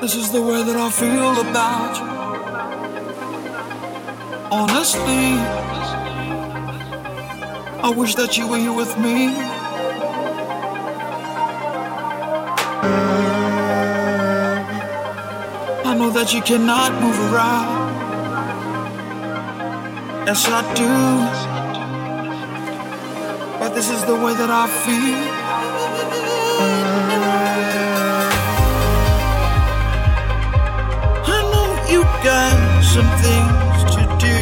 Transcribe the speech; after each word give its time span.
This 0.00 0.14
is 0.14 0.30
the 0.32 0.40
way 0.40 0.62
that 0.62 0.76
I 0.76 0.90
feel 0.90 1.40
about 1.40 1.98
you. 2.00 2.06
Honestly, 4.50 5.36
I 7.86 7.90
wish 7.94 8.14
that 8.14 8.38
you 8.38 8.48
were 8.48 8.56
here 8.56 8.72
with 8.72 8.96
me. 8.96 9.28
I 15.84 15.94
know 15.98 16.08
that 16.08 16.32
you 16.32 16.40
cannot 16.40 16.94
move 17.02 17.18
around. 17.30 17.90
Yes, 20.26 20.48
I 20.48 20.62
do. 20.80 20.92
But 23.58 23.74
this 23.74 23.90
is 23.90 24.02
the 24.06 24.14
way 24.14 24.32
that 24.32 24.50
I 24.50 24.66
feel. 24.82 25.40
Got 32.22 32.84
some 32.84 33.08
things 33.24 33.84
to 33.94 34.02
do 34.18 34.36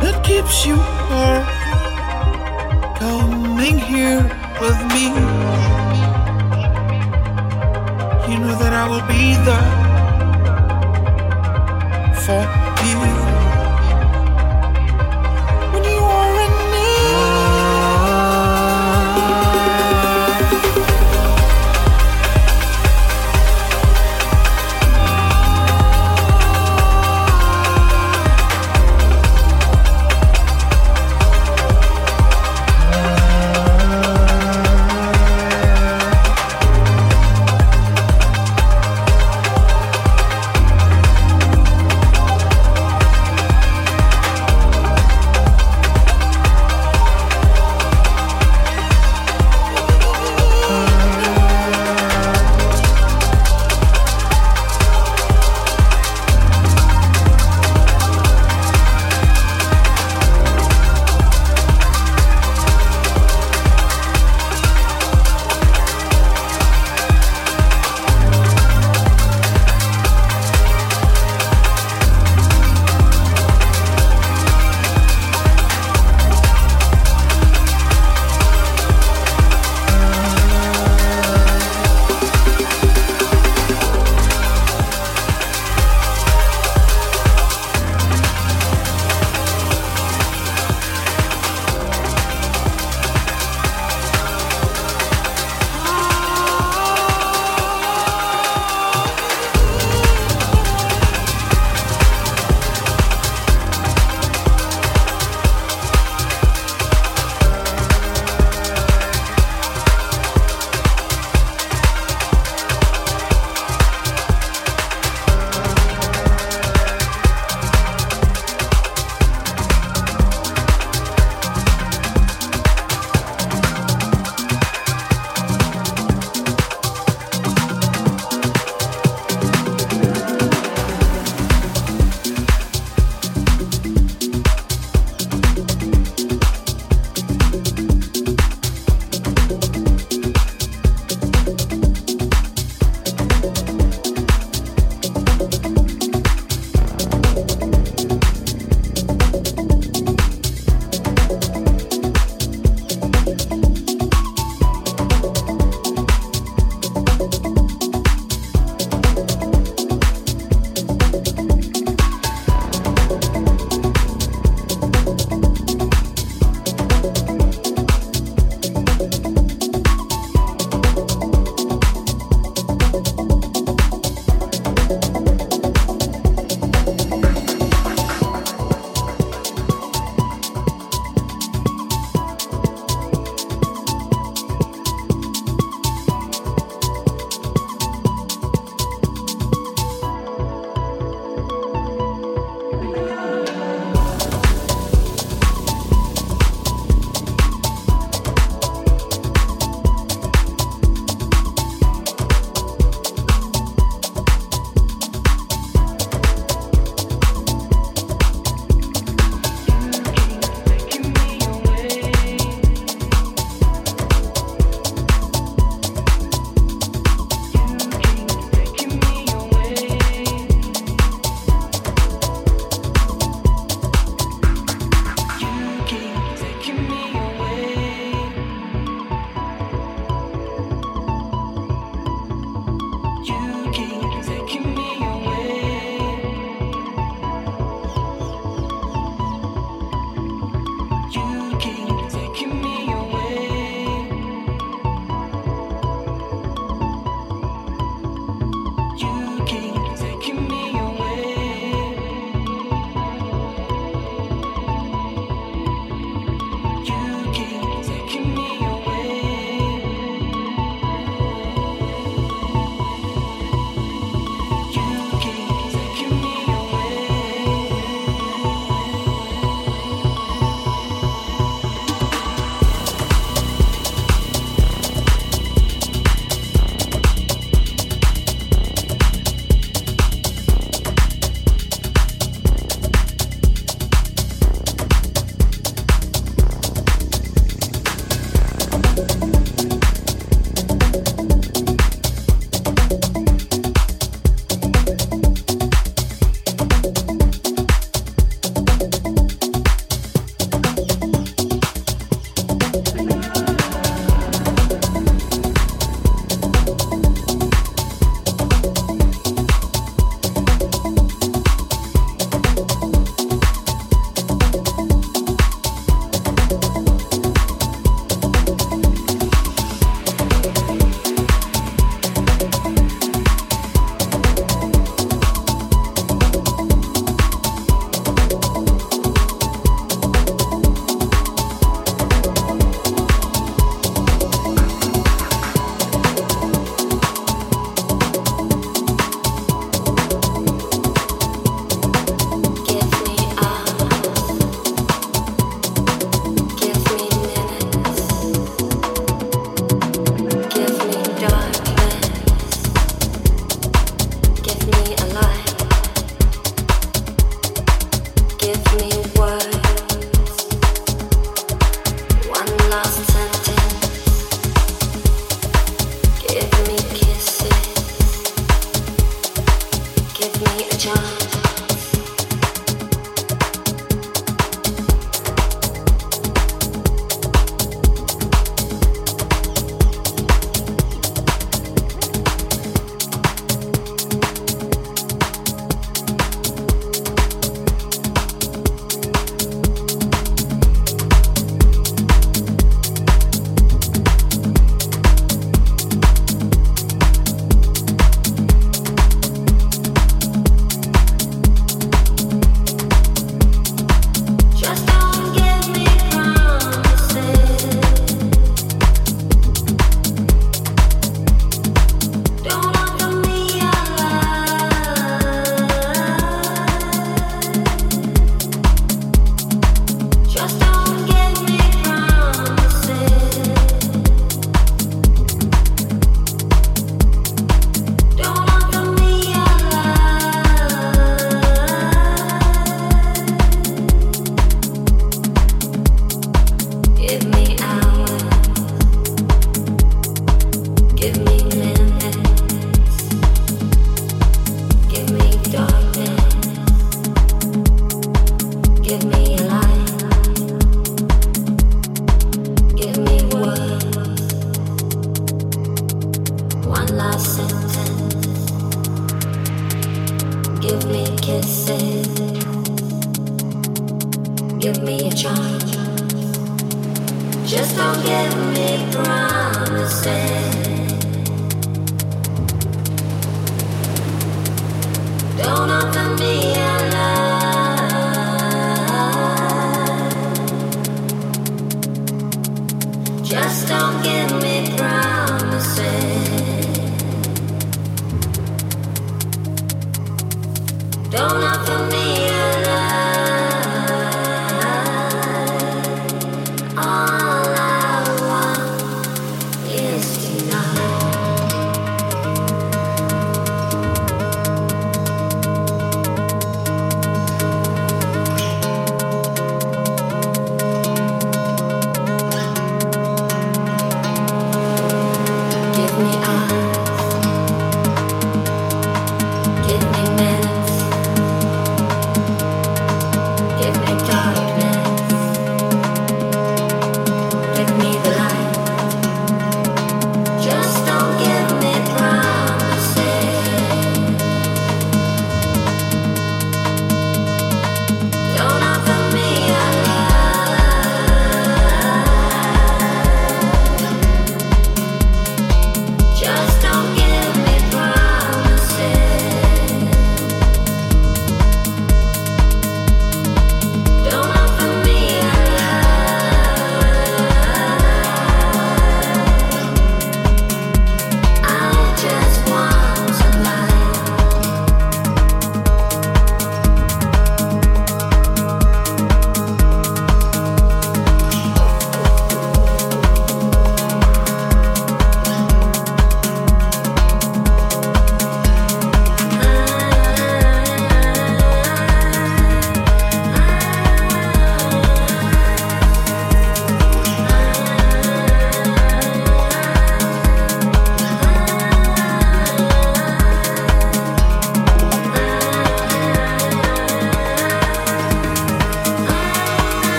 that 0.00 0.24
keeps 0.24 0.66
you 0.66 0.76
from 1.06 1.46
coming 2.96 3.78
here 3.78 4.22
with 4.60 4.78
me. 4.92 5.35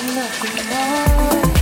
nothing 0.00 1.52
more. 1.56 1.61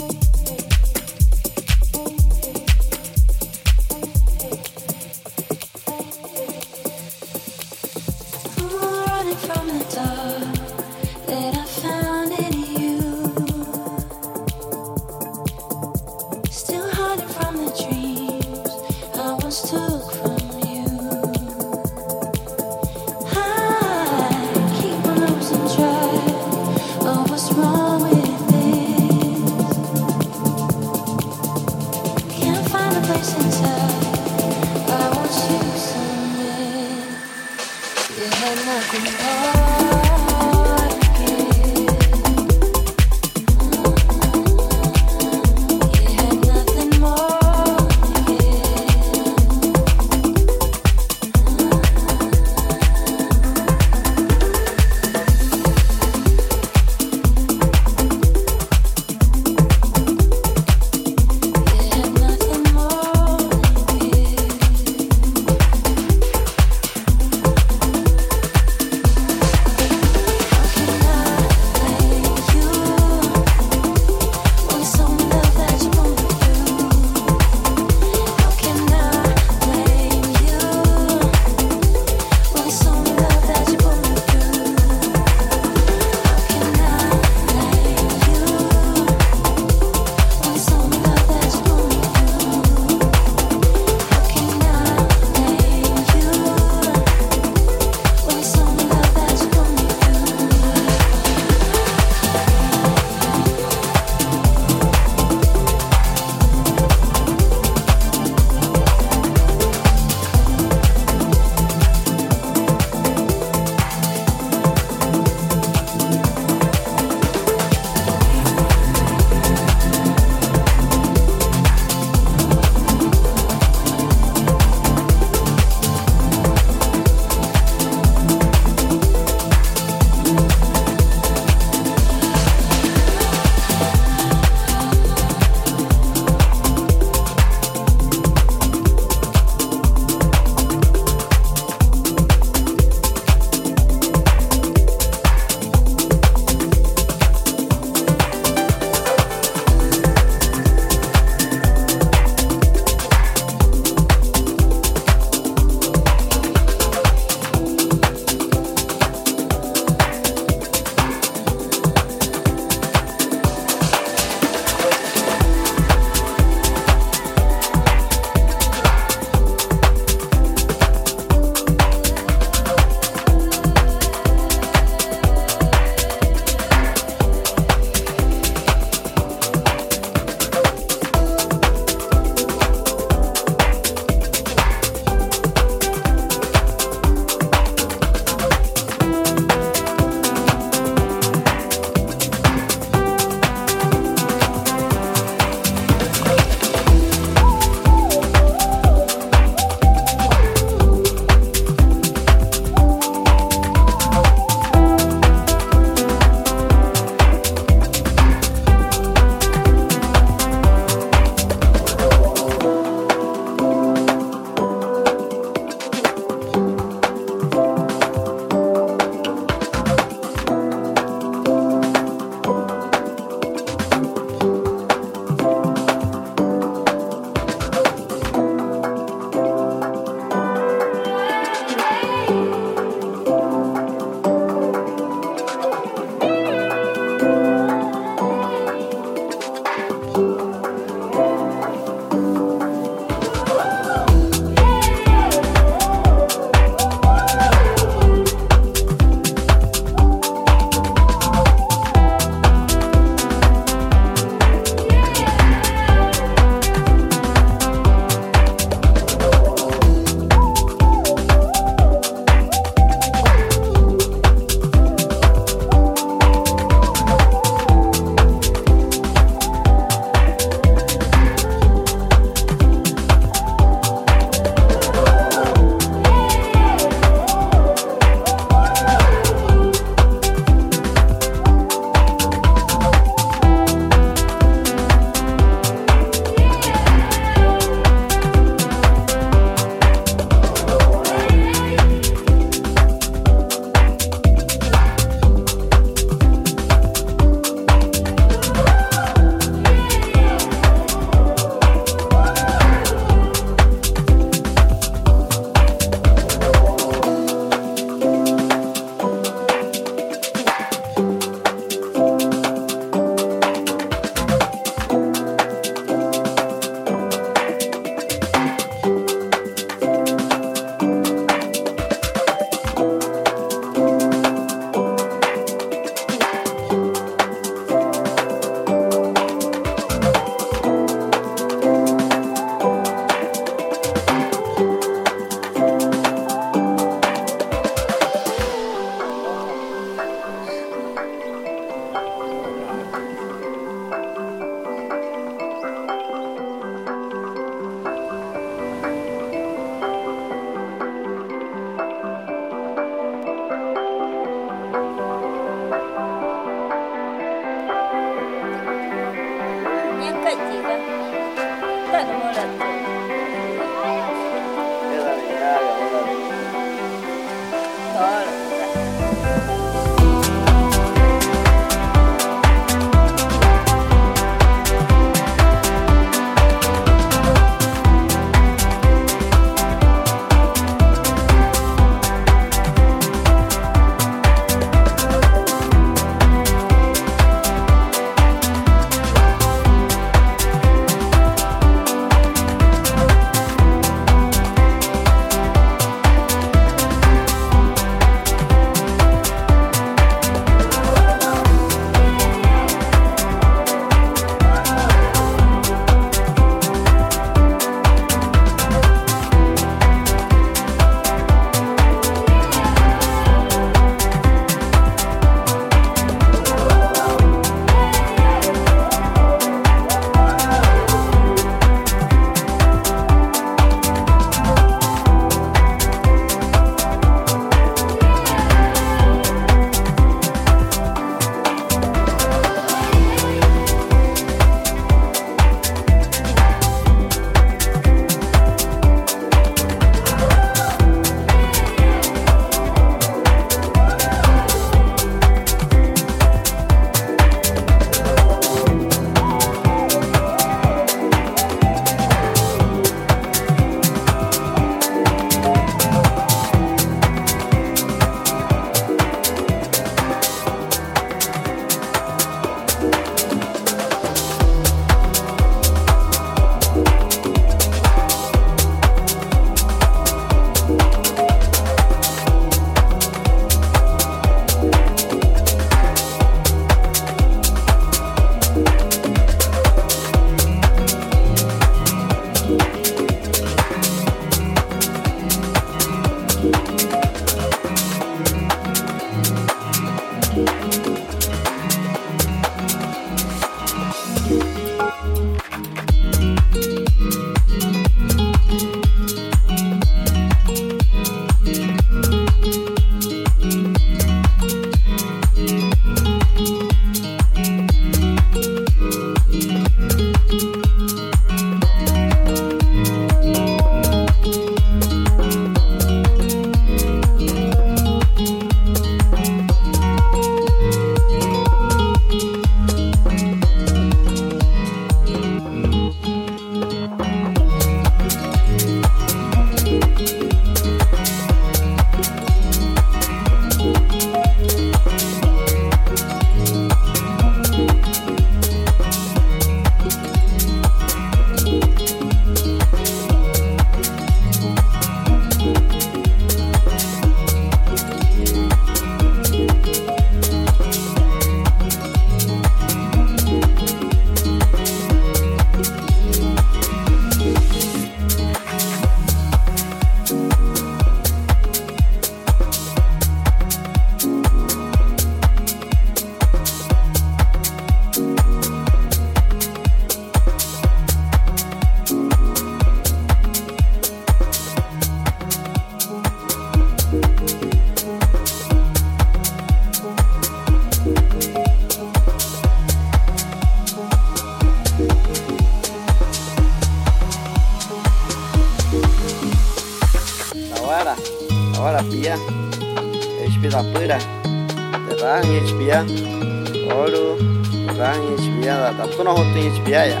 biaya. 599.68 600.00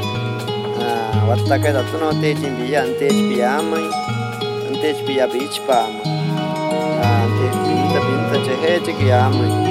Warta 1.28 1.60
kaya 1.60 1.84
tu 1.92 2.00
no 2.00 2.08
teh 2.24 2.32
cimbi 2.32 2.72
ya, 2.72 2.88
ah, 2.88 2.96
teh 2.96 3.12
cimbi 3.12 3.44
ya, 3.44 3.60
ya 3.60 3.60
amai, 3.60 3.84
teh 4.80 4.96
cimbi 4.96 5.20
abis 5.20 5.60
ya 5.60 5.68
pa 5.68 5.84
amai, 5.84 6.08
ah, 7.04 7.24
teh 7.36 7.50
cimbi 7.52 7.84
tapi 7.92 8.12
tak 8.32 8.40
amai. 9.28 9.67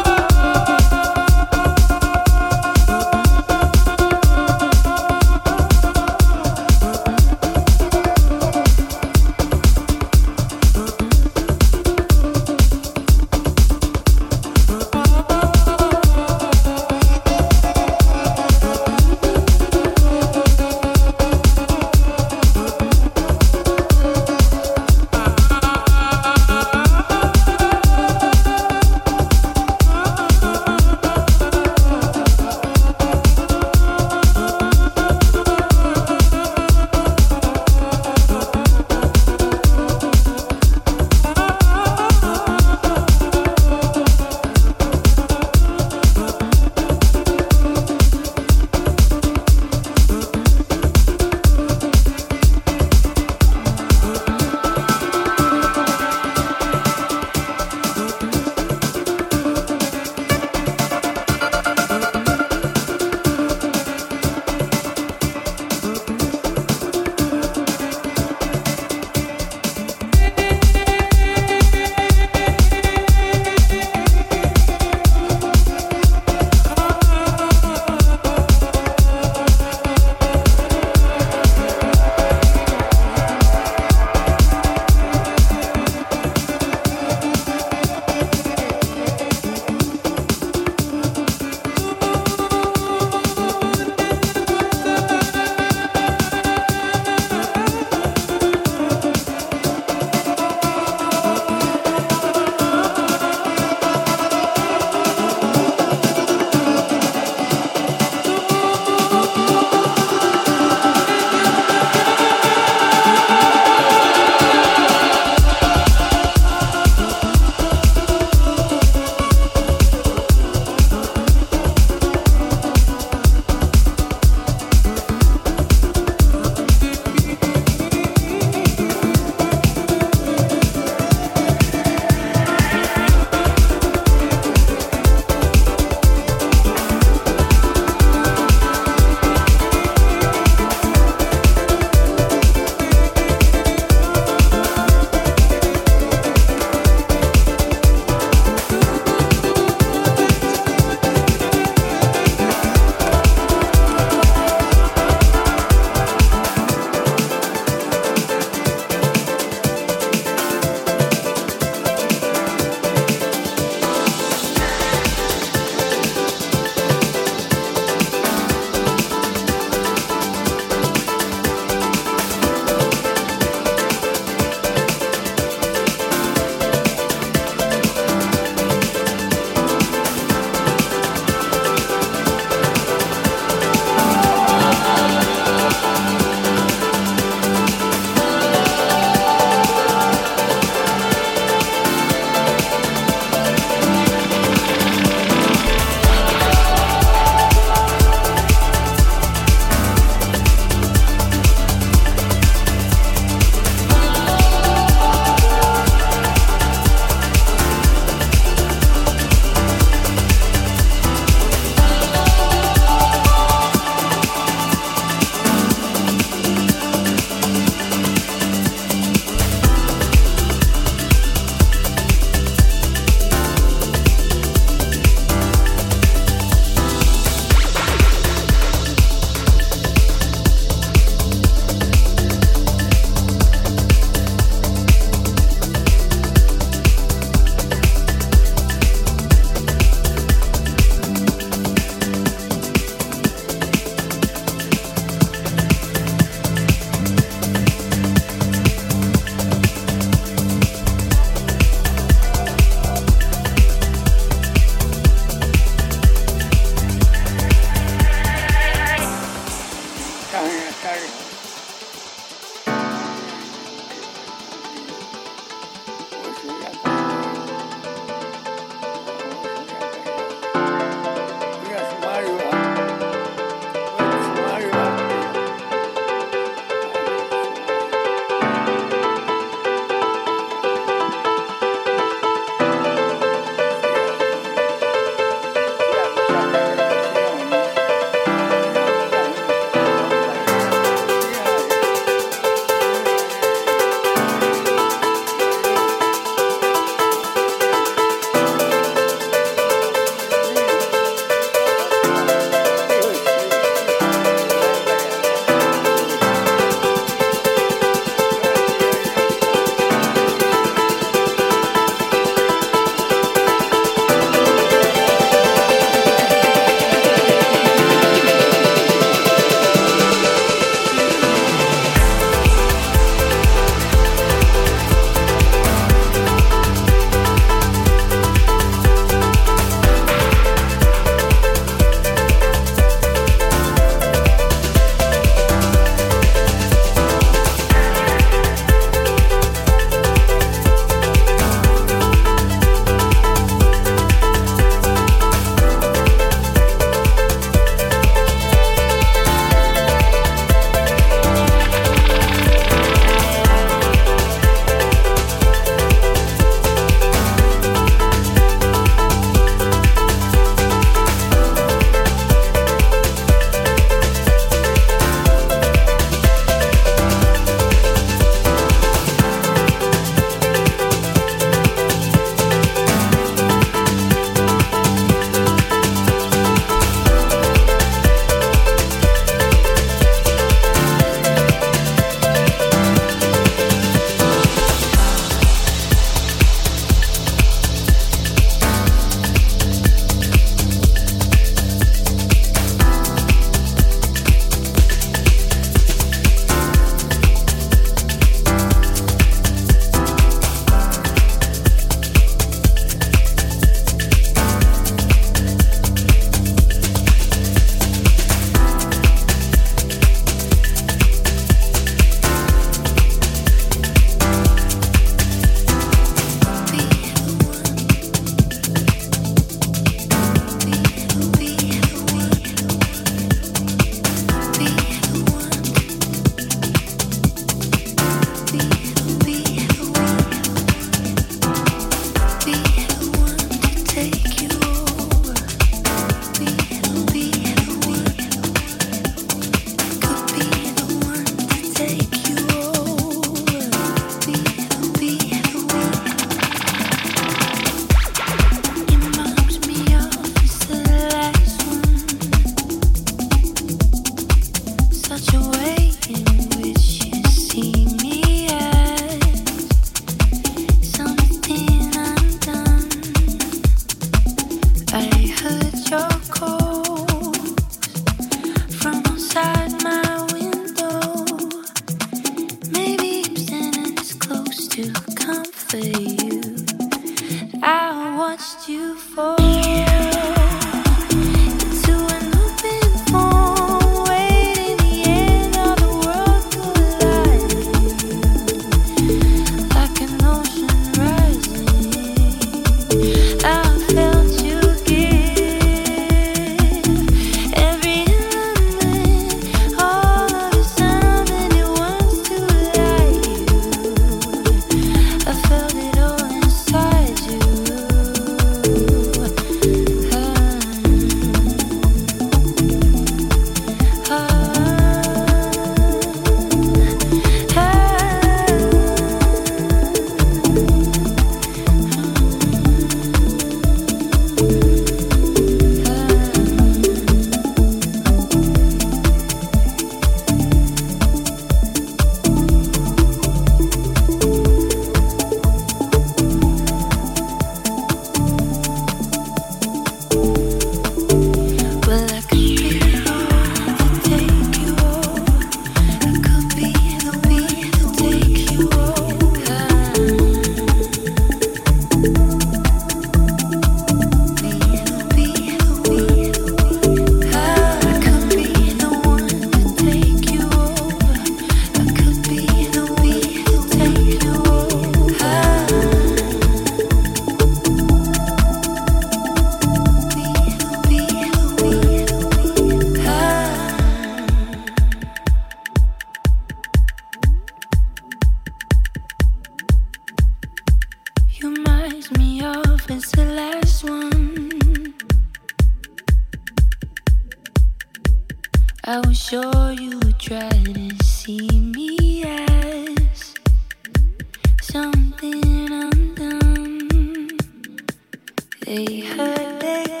Felt 599.33 600.00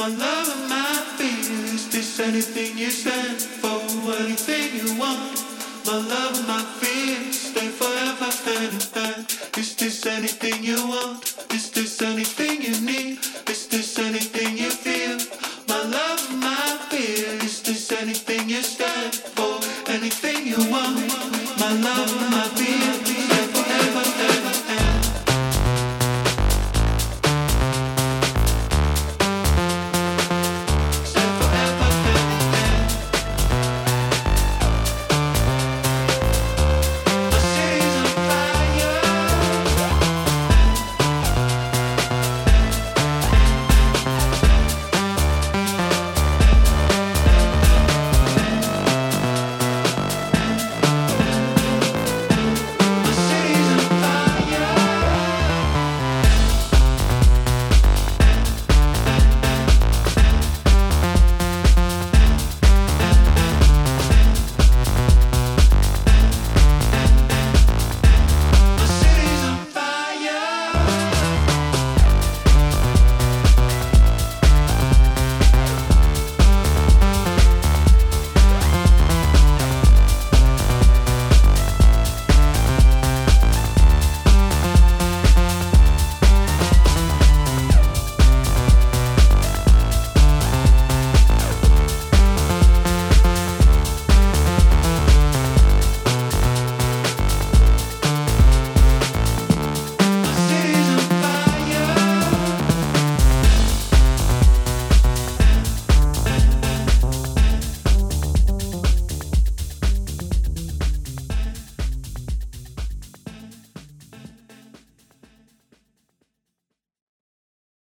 My 0.00 0.08
love 0.08 0.48
and 0.48 0.66
my 0.70 0.94
feelings, 1.18 1.90
this 1.90 2.20
anything 2.20 2.78
you 2.78 2.88
stand 2.88 3.38
for, 3.38 3.82
anything 4.16 4.72
you 4.80 4.98
want. 4.98 5.44
My 5.84 5.98
love 5.98 6.38
and 6.38 6.48
my 6.48 6.62
fears, 6.80 7.38
stay 7.38 7.68
forever 7.68 8.30
hand 8.46 8.88
in. 8.96 9.60
Is 9.60 9.76
this 9.76 10.06
anything 10.06 10.64
you 10.64 10.88
want? 10.88 11.36
Is 11.52 11.70
this 11.70 12.00
anything 12.00 12.62
you 12.62 12.80
need? 12.80 13.18
Is 13.46 13.66
this 13.68 13.98
anything 13.98 14.56
you 14.56 14.70
feel? 14.70 15.18
My 15.68 15.82
love 15.82 16.26
and 16.30 16.40
my 16.40 16.78
fears, 16.88 17.44
is 17.44 17.60
this 17.60 17.92
anything 17.92 18.48
you 18.48 18.62
stand 18.62 19.14
for? 19.36 19.60
Anything 19.92 20.46
you 20.46 20.60
want? 20.70 20.96
My 21.60 21.72
love 21.74 22.10
and 22.22 22.30
my 22.30 22.48
fears. 22.56 22.69